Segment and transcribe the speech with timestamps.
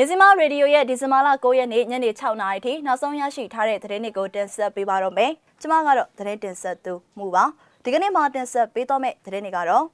[0.00, 7.44] မြစီမရေဒီယိုရဲ့ဒီဇင်ဘာလ9ရက်နေ့ညနေ6နာရီထိနောက်ဆုံးရရှိထားတဲ့သတင်းတွေကိုတင်ဆက်ပေးပါတော့မယ်။ကျွန်မကတော့သတင်းတင်ဆက်သူမှုပါ။
[7.84, 9.84] ဒီကနေ့မှာတင်ဆက်ပေးတော့မယ့်သတင်းတွေကတော့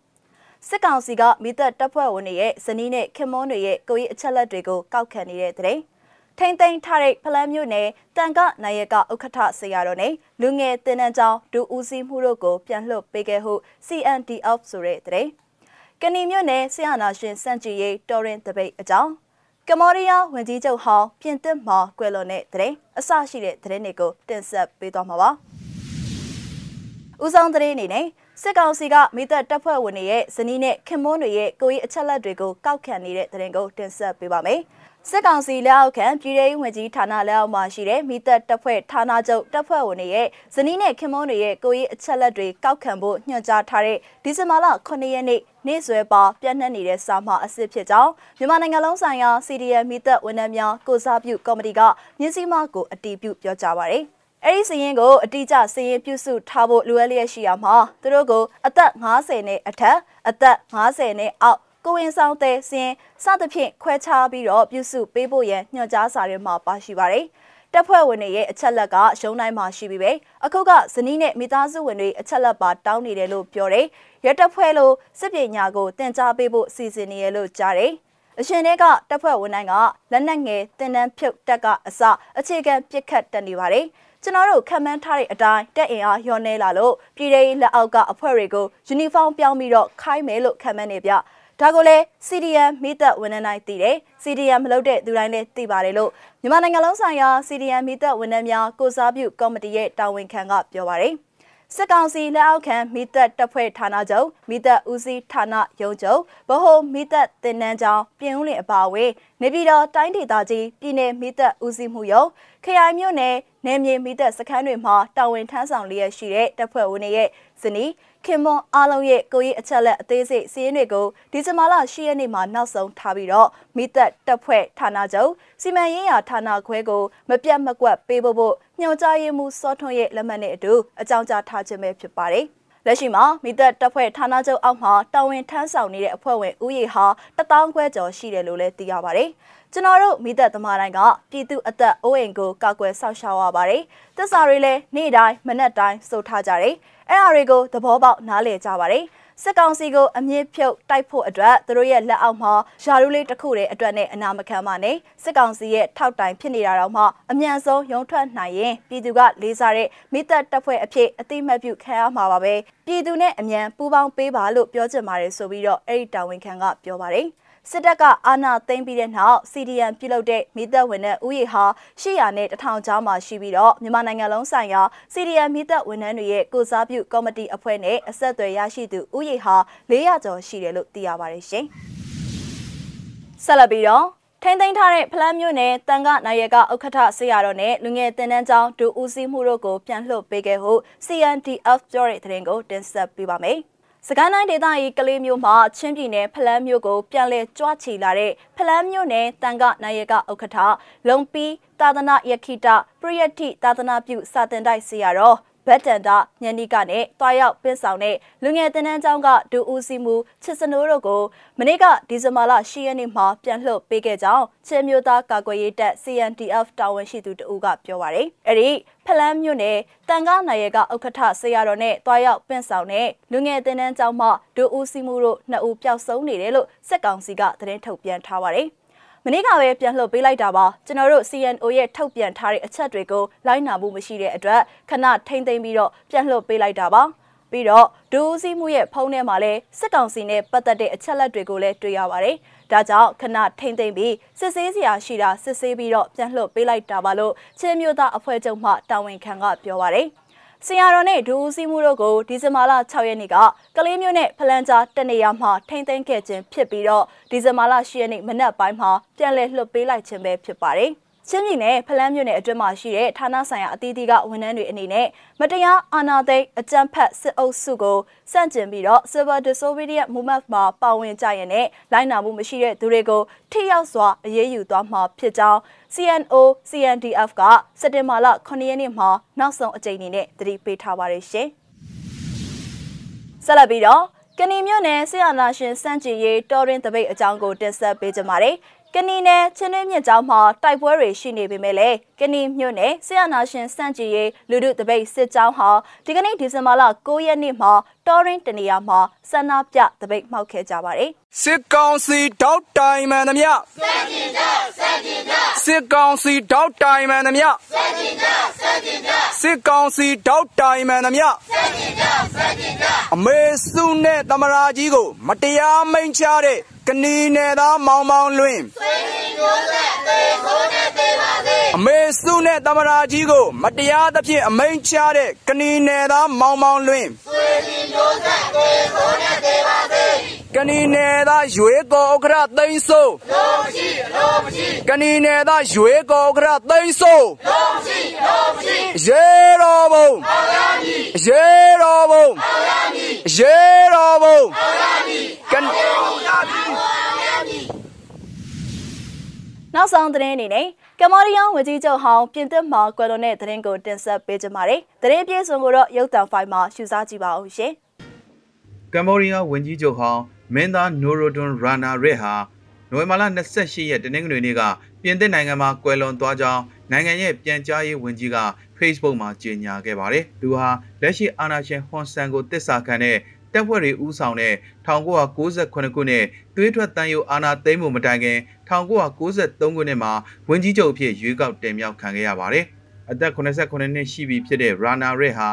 [0.69, 5.81] စစ်ကောင်စီကမိသက်တပ်ဖွဲ့ဝင်တွေရဲ့ဇနီးနဲ့ခင်မွန်းတွေရဲ့ကိုယ်ရေးအချက်လက်တွေကိုကောက်ခံနေတဲ့သတင်း။
[6.39, 13.53] ထိမ့်သိမ်းထားတဲ့ဖလန်းမျိုးနယ်တန်ကနိုင်ရကဥက္ကဋ္ဌဆေရတော်နဲ့လူငယ်တင်နန်းကျောင်းဒူဦးစီးမှုတို့ကိုပြန်လှုပ်ပေးခဲ့ဟု
[13.87, 15.29] CNDF ဆိုတဲ့သတင်း။
[16.03, 19.24] ကဏီမျိုးနယ်ဆရာနာရှင်စန့်ကြည်ရေးတော်ရင်တပိတ်အကြောင်း
[19.69, 25.31] ကမော်ရီးယားဝန်ကြီးချုပ်ဟောင်းပြင်သစ်မှာကွယ်လွန်တဲ့တဲ့အစရှိတဲ့သတင်းတွေကိုတင်ဆက်ပေးသွားမှာပါ။
[27.25, 28.07] ဦးဆောင်သတင်းအနေနဲ့
[28.47, 34.61] စစ်ကောင်စီကမိသက်တပ်ဖွဲ့ဝင်တွေရဲ့ဇနီးနဲ့ခင်မွန်းတွေရဲ့ကိုယ်ရေးအချက်လက်တွေကိုကောက်ခံနေတဲ့သတင်းကိုတင်ဆက်ပေးပါမယ်။
[35.11, 51.81] စစ်ကောင်စီလက်အောက်ခံပြည်ထောင်ဝင်ကြီးဌာနလက်အောက်မှာရှိတဲ့မိသက်တပ်ဖွဲ့ဌာနချုပ်တပ်ဖွဲ့ဝင်တွေရဲ့ဇနီးနဲ့ခင်မွန်းတွေရဲ့ကိုယ်ရေးအချက်လက်တွေကောက်ခံဖို့ညွှန်ကြားထားတဲ့ဒီဇင်ဘာလ9ရက်နေ့နေ့စွဲပါပြန့်နှံ့နေတဲ့စာမှအစစ်ဖြစ်ကြောင်းမြန်မာနိုင်ငံလုံးဆိုင်ရာ CDM မိသက်ဝန်ထမ်းများကိုစားပြုကော်မတီက
[52.19, 54.05] မြင်းစည်းမကိုအတီးပြုပြောကြားပါရယ်
[54.47, 62.91] အဲ့ဒီစရင်ကိုအတိအကျစရင်ပြုစုထားဖို့လိုအပ်လျက်ရှိရမှာသူတို့ကိုအသက်50နဲ့အထက်အသက်50နဲ့အောက်ကိုဝင်ဆောင်တဲ့စင်
[63.25, 67.25] စသဖြင့်ခွဲခြားပြီးတော့ပြုစုပေးဖို့ရန်ညွှန်ကြားစာတွေမှာပါရှိပါတယ်။
[67.73, 70.13] တပ်ဖွဲ့ဝင်တွေရဲ့အချက်လက်ကရုံးတိုင်းမှာရှိပြီးပဲ
[70.45, 73.87] အခုကဇနီးနဲ့မိသားစုဝင်တွေအချက်လက်ပါတောင်းနေတယ်လို့ပြောတယ်။
[74.27, 77.93] ရတပ်ဖွဲ့လို့စစ်ပညာကိုတင် जा ပေးဖို့စီစဉ်နေရလို့ကြားတယ်။
[78.41, 79.75] အရှင်တွေကတပ်ဖွဲ့ဝင်တိုင်းက
[80.13, 82.01] လက်နက်ငယ်တင်တန်းဖြုတ်တက်ကအစ
[82.39, 83.85] အခြေခံပစ်ခတ်တက်နေပါတယ်။
[84.23, 91.13] ကျွန်တော်တို့ခံမှန်းထားတဲ့အတိုင်းတက်အင်အားလျော့နေလာလို့ပြည်ထောင်လက်အောက်ကအဖွဲ့တွေကိုယူနီဖောင်းပြောင်းပြီးတော့ခိုင်းမယ်လို့ခံမှန်းနေပြ
[91.61, 96.11] ဒါကိုလည်း CDM မိသက်ဝန်ထမ်းတိုင်းသိတယ် CDM မလုပ်တဲ့သူတိုင်းလည်းသိပါတယ်လို့
[96.43, 101.15] မြန်မာနိုင်ငံလုံးဆိုင်ရာ CDM မိသက်ဝန်ထမ်းများကိုစားပြုကော်မတီရဲ့တာဝန်ခံကပြောပါတယ်
[101.73, 112.29] စစ်ကောင်စီလက်အောက်ခံမိသက်တပ်ဖွဲ့ဌာနချုပ်မိသက်ဦးစီးဌာနရုံးချုပ်ဗဟိုမိသက်တင်နန်းကျောင်းပြင်ဦးလင်အပါအဝင်နေပြည်တော်တိုင်းဒေသကြီးပြည်내မိသက်ဦးစီးမှုရုံး
[112.65, 113.37] ခရိုင်မြို့နယ်
[113.67, 117.29] နယ်မြေမိသက်စခန်းတွေမှာတာဝန်ထမ်းဆောင်လျက်ရှိတဲ့တပ်ဖွဲ့ဝင်တွေရဲ့
[117.63, 117.91] ဇနီး
[118.25, 125.31] ခင်မွန်အားလုံးရဲ့ကိုကြီးအချက်လက်အသေးစိတ်စီးရင်တွေကိုဒီဇင်ဘာလ10ရက်နေ့မှာနောက်ဆုံးထားပြီးတော့မိသက်တပ်ဖွဲ့ဌာနချုပ်
[125.63, 132.45] စီမံရေးရာဌာနခွဲကိုမပြတ်မကွက်ပေးဖို့ဖို့ ညွှန်ကြားရေးမှူးစောထွန်းရဲ့လက်မှတ်နဲ့အတူအကြောင်းကြားထားခြင်းပဲဖြစ်ပါတယ်။
[132.87, 137.07] လက်ရှိမှာမိသက်တပ်ဖွဲ့ဌာနချုပ်အောက်မှာတာဝန်ထမ်းဆောင်နေတဲ့အဖွဲ့ဝင်ဦးရေဟာ
[137.39, 139.29] 1000ခွဲကျော်ရှိတယ်လို့လည်းသိရပါတယ်။
[139.73, 143.83] ကျွန်တော်တို့မိသက်သမားတိုင်းကပြည်သူအသက်အိုးအိမ်ကိုကောက်ွယ်ဆောက်ရှောက်ရပါတယ်။
[144.17, 146.75] သစ္စာတွေလည်းနေ့တိုင်းမနက်တိုင်းစုထားကြတယ်။
[147.11, 149.05] အဲ့ဒါတွေကိုသဘောပေါက်နားလည်ကြပါတယ်။
[149.43, 152.53] စစ်ကောင်စီကိုအမြင့်ဖြုတ်တိုက်ဖို့အတွက်သူတို့ရဲ့လက်အောက်မှာ
[152.85, 162.55] ယာရုလေးတစ်ခုတည်းအတွက်နဲ့အနာမခံပါနဲ့စစ်ကောင်စီရဲ့ထောက်တိုင်ဖြစ်နေတာတော့မှအမြန်ဆုံးရုံထွက်နိုင်ရင်ပြည်သူကလေးစားတဲ့မိသက်တပ်ဖွဲ့အဖြစ်အတိမတ်ပြုခံရမှာပါပဲ
[162.87, 167.27] ပြည်သူနဲ့အမြန်ပူးပေါင်းပေးပါလို့ပြောချင်ပါတယ်ဆိုပြီးတော့အဲ့ဒီတာဝန်ခံကပြောပါတယ်
[167.71, 171.65] စစ်တပ်ကအာဏာသိမ်းပြီးတဲ့နောက် CDM ပြုလုပ်တဲ့မိသက်ဝင်တဲ့ဥယျာဟာ
[172.01, 174.83] 800နဲ့1000ကျောင်းမှာရှိပြီးတော့မြန်မာနိုင်ငံလုံးဆိုင်ရာ
[175.15, 179.57] CDM မိသက်ဝန်ထမ်းတွေရဲ့ကိုစားပြုကော်မတီအဖွဲ့နဲ့အဆက်အသွယ်ရရှိသူဥယျာဟာ
[179.91, 181.65] 400ကျော်ရှိတယ်လို့သိရပါတယ်ရှင်။
[183.45, 184.05] ဆက်လက်ပြီးတော့
[184.43, 190.73] ထိန်းသိမ်းထားတဲ့ဖလန်းမျိုးနယ်တန်ကနိုင်ရကဥက္ကဋ္ဌဆေးရတော်နဲ့လူငယ်တင်တန်းကျောင်းဒူဦးစီးမှုတို့ကိုပြန်လှုပ်ပေးခဲ့ဟု
[191.07, 193.61] CNDF ပြောတဲ့သတင်းကိုတင်ဆက်ပေးပါမယ်။
[194.09, 200.59] စကိုင်းတိုင်းဒေသကြီးကလေးမျိုးမှာချင်းပြည်နယ်ဖလန်းမျိုးကိုပြန်လည်ကြွချီလာတဲ့ဖလန်းမျိုးနယ်တန်ကနိုင်ရကဥက္ကဋ္ဌ
[201.09, 201.47] လုံပီ
[201.81, 202.67] သာသနာယခိတ
[203.01, 211.23] ပရိယတိသာသနာပြုစာတင်တိုက်စီရတော့ ဘတ်တန်တာညဏိကနဲ့တွားရောက်ပင့်ဆောင်တဲ့လူငယ်တင်နန်းကျောင်းကဒူဦးစီမှုချစ်စနိုးတို့ကို
[211.59, 218.71] မနေ့ကဒီဇင်ဘာလ10ရက်နေ့မှာပြန်လှုပ်ပေးခဲ့ကြောင်းချင်းမျိုးသားကာကွယ်ရေးတပ် CNDF တာဝန်ရှိသူတဦးကပြောပါရယ်အဲ့ဒီ
[219.07, 228.69] ဖလန်းမြို့နယ်တန်ကားနိုင်ရကဥက္ကဋ္ဌဆေရတော်နဲ့တွားရောက်ပင့်ဆောင်တဲ့လူငယ်တင်နန်းကျောင်းမှဒူဦးစီမှုတို့နှစ်ဦးပျောက်ဆုံးနေတယ်လို့စစ်ကောင်စီကသတင်းထုတ်ပြန်ထားပါရယ်
[229.27, 237.03] မနေ့ကပဲပြန်လှုပ်ပေးလိုက်တာပါကျွန်တော်တို့ CNO ရဲ့ထုတ်ပြန်ထားတဲ့အချက်တွေကိုလိုက်နာမှုမရှိတဲ့အတွက်ခဏထိမ့်သိမ်းပြီးတော့ပြန်လှုပ်ပေးလိုက်တာပါ
[237.51, 242.37] ပြီးတော့ဒူးစီမှုရဲ့ဖုန်းထဲမှာလည်းစစ်ကောင်စီနဲ့ပတ်သက်တဲ့အချက်လက်တွေကိုလည်းတွေ့ရပါတယ်။
[242.73, 250.07] ဒါကြောင့်ခဏထိမ့်သိမ့်ပြီးစစ်ဆေးစရာရှိတာစစ်ဆေးပြီးတော့ပြန်လှုပ်ပေးလိုက်တာပါလို့ချင်းမျိုးသားအဖွဲ့ချုပ်မှတာဝန်ခံကပြောပါတယ်။
[250.69, 253.37] ဆရာတော်နဲ့ဒူဦးစီးမှုတို့ကိုဒီဇင်ဘာလ6ရက်နေ့က
[253.77, 260.93] ကလေးမျိုးနဲ့ဖလန်ကြားတနေရာမှာထိမ့်သိမ်းခဲ့ခြင်းဖြစ်ပြီးတော့ဒီဇင်ဘာလ10ရက်နေ့မနက်ပိုင်းမှာပြန်လည်လွှတ်ပေးလိုက်ခြင်းပဲဖြစ်ပါတယ်။
[261.29, 265.07] ချင်းပြည်နယ်ဖလန်းမြို့နယ်အတွင်းမှာရှိတဲ့ဌာနဆိုင်ရာအသီးသီးကဝန်ထမ်းတွေအနေနဲ့
[265.41, 267.99] မတရားအာဏာသိမ်းအကြမ်းဖက်စစ်အုပ်စုကို
[268.33, 273.23] စန့်ကျင်ပြီးတော့ Civil Disobedience Movement မှာပါဝင်ကြရတဲ့လိုင်းနာမှုမရှိတဲ့သူတွေကို
[273.53, 275.61] ထိရောက်စွာအရေးယူသွားမှာဖြစ်ကြောင်း
[275.95, 276.35] CNO
[276.71, 277.43] CNDF က
[277.81, 281.49] စက်တင်ဘာလ9ရက်နေ့မှာနောက်ဆုံးအကြိမ်အနေနဲ့သတိပေးထားပါတယ်ရှင်။
[283.45, 284.05] ဆက်လက်ပြီးတော့
[284.41, 288.55] ကဏီမြို့နယ်ဆီယနာရှင်စန့်ကျင်ရေးတော်ရင်တပိတ်အကြောင်းကိုတင်ဆက်ပေးကြပါမယ်။
[288.97, 295.71] ကကနီနယ်ချင်းတွင်းမြစ်ကြောင်းမှာတိုက်ပွဲတွေရှိနေပေမဲ့လည်းကနီမြို့နယ်ဆရာနာရှင်စန့်ကြည်ရေးလူထုတပိတ်စစ်ကြောင်းဟာ
[296.07, 297.73] ဒီကနေ့ဒီဇင်ဘာလ9ရက်နေ့မှာ
[298.07, 299.01] တော်ရင်တနေရာမှာ
[299.31, 301.11] ဆန္ဒပြတပိတ်မှောက်ခဲ့ကြပါတယ်
[301.43, 304.41] စစ်ကောင်စီတောက်တိုင်မှန်သမျှစက်တင်ကြ
[304.79, 308.27] စက်တင်ကြစစ်ကောင်စီတောက်တိုင်မှန်သမျှစက်တင်ကြ
[308.61, 312.05] စက်တင်ကြစစ်ကောင်စီတောက်တိုင်မှန်သမျှစက်တင်ကြ
[312.37, 313.41] စက်တင်ကြအမေ
[313.73, 330.07] စုနဲ့တမရာကြီးကို မတရားမိန်ချတဲ့ ကနီနယ်သားမောင်မောင်လွင်ဆွေရင်ကျိုးသက်သေးခိုးနဲ့သေးပါစေအမေစုနဲ့တမရာကြီးကို မတရားသဖြင့်အမိန်ချတဲ့ကနီနယ်သားမောင်မောင်လွင်ဆွေရင်ကျိုးသက်သေးခိုးနဲ့သေးပါစေ
[330.57, 339.25] ကနီနယ်သားရွေကောဥက္ကရသိန်းစိုးလုံးမရှိလုံးမရှိကနီနယ်သားရွေကောဥက္ကရသိန်းစိုးလုံးမရှိလုံးမရှိရေ
[339.63, 341.45] တော်ဘုံအောင်ရမည်ရေ
[341.83, 343.57] တော်ဘုံအောင်ရမည်ရေ
[343.95, 345.94] တော်ဘုံအောင်ရမည်ကနီ
[349.77, 350.67] နောက်ဆုံးသတင်းအနေနဲ့
[351.01, 357.73] ကမ္ဘောဒီးယားဝန်ကြီးချုပ်ဟောင်းပြင်သစ်မှာကွယ်လွန်တဲ့သတင်းကိုတင်ဆက်ပေးကြပါမယ်။သတင်းပြေဆုံးကိုတော့ရုပ်သံဖိုင်မှာရှုစားကြည့်ပါဦးရှင်။
[358.95, 360.23] ကမ္ဘောဒီးယားဝန်ကြီးချုပ်ဟောင်း
[360.55, 362.35] မင်းသားနိုရိုဒွန်ရာနာရက်ဟာ
[362.91, 363.23] နိုဝင်ဘာလ
[363.57, 364.63] 28ရက်တနင်္ဂနွေနေ့က
[365.03, 368.39] ပြင်သစ်နိုင်ငံမှာကွယ်လွန်သွားကြောင်းနိုင်ငံရဲ့ပြန်ကြားရေးဝန်ကြီးက
[368.79, 370.69] Facebook မှာကြေညာခဲ့ပါတယ်။သူဟာ
[371.03, 373.17] လက်ရှိအာဏာရှင်ဟွန်ဆန်ကိုတစ္ဆာခံတဲ့
[373.55, 374.55] တပ်ဖွဲ့တွေဦးဆောင်တဲ့
[374.87, 376.25] 1998ခုနှစ်
[376.57, 380.13] သွေးထွက်တမ်းယိုအာနာသိမ်းမှုမတိုင်ခင်1993ခုနှစ်မှာ
[380.49, 382.65] ဝန်ကြီးချုပ်အဖြစ်ရွေးကောက်တင်မြှောက်ခံခဲ့ရပါတယ်။
[383.11, 385.49] အသက်89နှစ်ရှိပြီဖြစ်တဲ့ရာနာရစ်ဟာ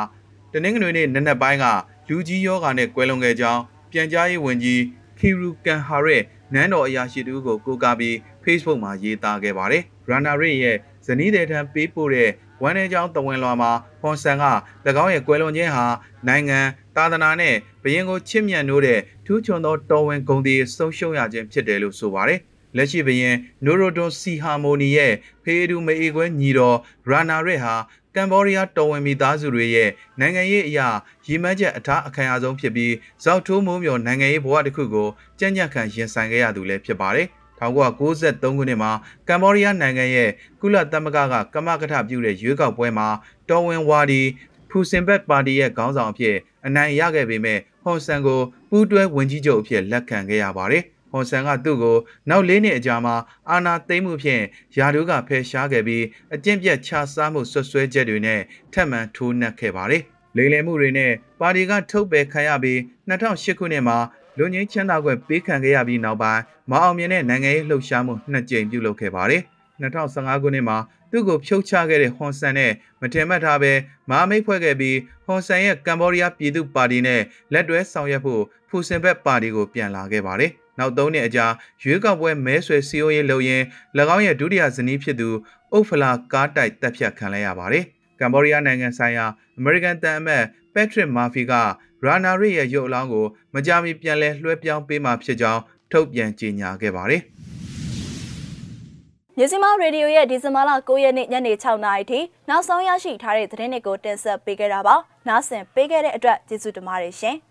[0.52, 1.66] တနင်္ဂနွေနေ့နက်နက်ပိုင်းက
[2.10, 3.62] လူကြီးယောဂါနဲ့ကွဲလွန်ခဲ့ကြောင်း
[3.92, 4.82] ပြန်ကြားရေးဝန်ကြီး
[5.20, 12.30] ခီရူကန်ဟာရက်နန်းတော်အရာရှိတူကိုကိုးကားပြီး Facebook မှာရေးသားခဲ့ပါတယ်။ရာနာရစ်ရဲ့ဇနီးတဲ့ထံပေးပို့တဲ့
[12.62, 13.72] ဝမ်းနေကြောင်းတဝင်လွှာမှာ
[14.02, 14.46] ဟွန်ဆန်က၎
[15.04, 15.86] င်းရဲ့ကွယ်လွန်ခြင်းဟာ
[16.28, 16.60] နိုင်ငံ
[16.96, 22.40] သာသနာနဲ့ဘရင်ကိုချစ်မြတ်နိုးတဲ့ထူးချွန်သောတော်ဝင်ဂုဏ်တွေဆုံးရှုံးရခြင်းဖြစ်တယ်လို့ဆိုပါတယ်။
[22.78, 23.36] လက်ရှိဘရင်
[23.66, 26.78] နိုရိုဒွန်စီဟာမိုနီရဲ့ဖေးဒူမေအေကွဲညီတော်
[27.10, 27.76] ရာနာရက်ဟာ
[28.16, 29.90] ကမ်ဘောဒီးယားတော်ဝင်မိသားစုတွေရဲ့
[30.20, 30.88] နိုင်ငံရေးအရာ
[31.28, 35.10] ရည်မှန်းချက်အထားအခံအဆုံးဖြစ်ပြီးဇောက်ထိုးမိုးမြော်နိုင်ငံရေးဘဝတစ်ခုကို
[35.40, 37.28] ကြံ့ကြံ့ခံရင်ဆိုင်ခဲ့ရသူလည်းဖြစ်ပါတယ်။
[37.62, 38.92] 1993ခုနှစ်မှာ
[39.30, 40.30] ကမ္ဘောဒီးယားနိုင်ငံရဲ့
[40.62, 43.08] ကုလသမဂ္ဂကကမကထပြုတဲ့ရွေးကောက်ပွဲမှာ
[43.50, 44.22] တော်ဝင်ဝါဒီ
[44.72, 46.36] ဖူစင်ဘက်ပါတီရဲ့ခေါင်းဆောင်အဖြစ်
[46.66, 51.98] အနိုင်ရခဲ့ပေမဲ့ဟွန်ဆန်ကိုပူးတွဲဝန်ကြီးချုပ်အဖြစ်လက်ခံခဲ့ရပါတယ်။ဟွန်ဆန်ကသူ့ကို
[52.30, 53.16] နောက်၄နှစ်အကြာမှာ
[53.50, 54.44] အာဏာသိမ်းမှုဖြင့်
[54.78, 56.04] ယာဒူးကဖယ်ရှားခဲ့ပြီး
[56.34, 58.42] အကျင့်ပြတ်ခြားစားမှုဆွဆွဲချက်တွေနဲ့
[58.74, 60.04] ထပ်မံထိုးနှက်ခဲ့ပါတယ်။
[60.36, 62.78] လိမ်လည်မှုတွေနဲ့ပါတီကထုတ်ပယ်ခံရပြီး
[63.10, 63.98] 2008ခုနှစ်မှာ
[64.38, 66.42] လူငင်းချမ်းသာခွင့်ပေးခံခဲ့ရပြီးနောက်ပိုင်း
[66.72, 69.42] မအောင်မြင်တဲ့နိုင်ငံရေးလှုပ်ရှားမှုနှစ်ကြိမ်ပြုလုပ်ခဲ့ပါတယ်။
[69.82, 70.78] 2015ခုနှစ်မှာ
[71.12, 73.74] သူ့ကိုဖြုတ်ချခဲ့တဲ့ဟွန်ဆန်နဲ့မထင်မှတ်ထားပဲ
[74.10, 77.22] မဟာမိတ်ဖွဲ့ခဲ့ပြီးဟွန်ဆန်ရဲ့ကမ်ဘောဒီးယားပြည်သူ့ပါတီနဲ့
[77.54, 81.46] လက်တွဲဆောင်ရွက်ဖို့ဖူစင်ဘက်ပါတီကိုပြန်လာခဲ့ပါတယ်။နောက်၃နှစ်အကြာ
[81.84, 83.64] ရွေးကောက်ပွဲမဲဆွယ်စီယိုရေးလုပ်ရင်း၎
[84.16, 85.30] င်းရဲ့ဒုတိယဇနီးဖြစ်သူ
[85.72, 87.84] အုတ်ဖလာကားတိုက်တပ်ဖြတ်ခံလိုက်ရပါတယ်။
[88.20, 89.26] ကမ်ဘောဒီးယားနိုင်ငံဆိုင်ရာ
[89.58, 90.44] အမေရိကန်တန်အမတ်
[90.74, 91.54] ပက်ထရစ်မာဖီက
[92.06, 95.62] ရာနာရစ်ရဲ့ရုပ်အလောင်းကိုမကြာမီပြန်လည်လွှဲပြောင်းပေးမှာဖြစ်ကြောင်း
[95.92, 97.24] ထုတ်ပြန်ကြေညာခဲ့ပါတယ်။
[99.38, 102.20] မြစီမရေဒီယိုရဲ့ဒီဇင်ဘာလ9ရက်နေ့ညနေ6နာရီထိ
[102.50, 104.96] နောက်ဆုံးရရှိထားတဲ့သတင်းတွေကိုတင်ဆက်ပေးခဲ့တာပါ။
[105.28, 107.38] နားဆင်ပေးခဲ့တဲ့အတွက်ကျေးဇူးတင်ပါတယ်ရှင်။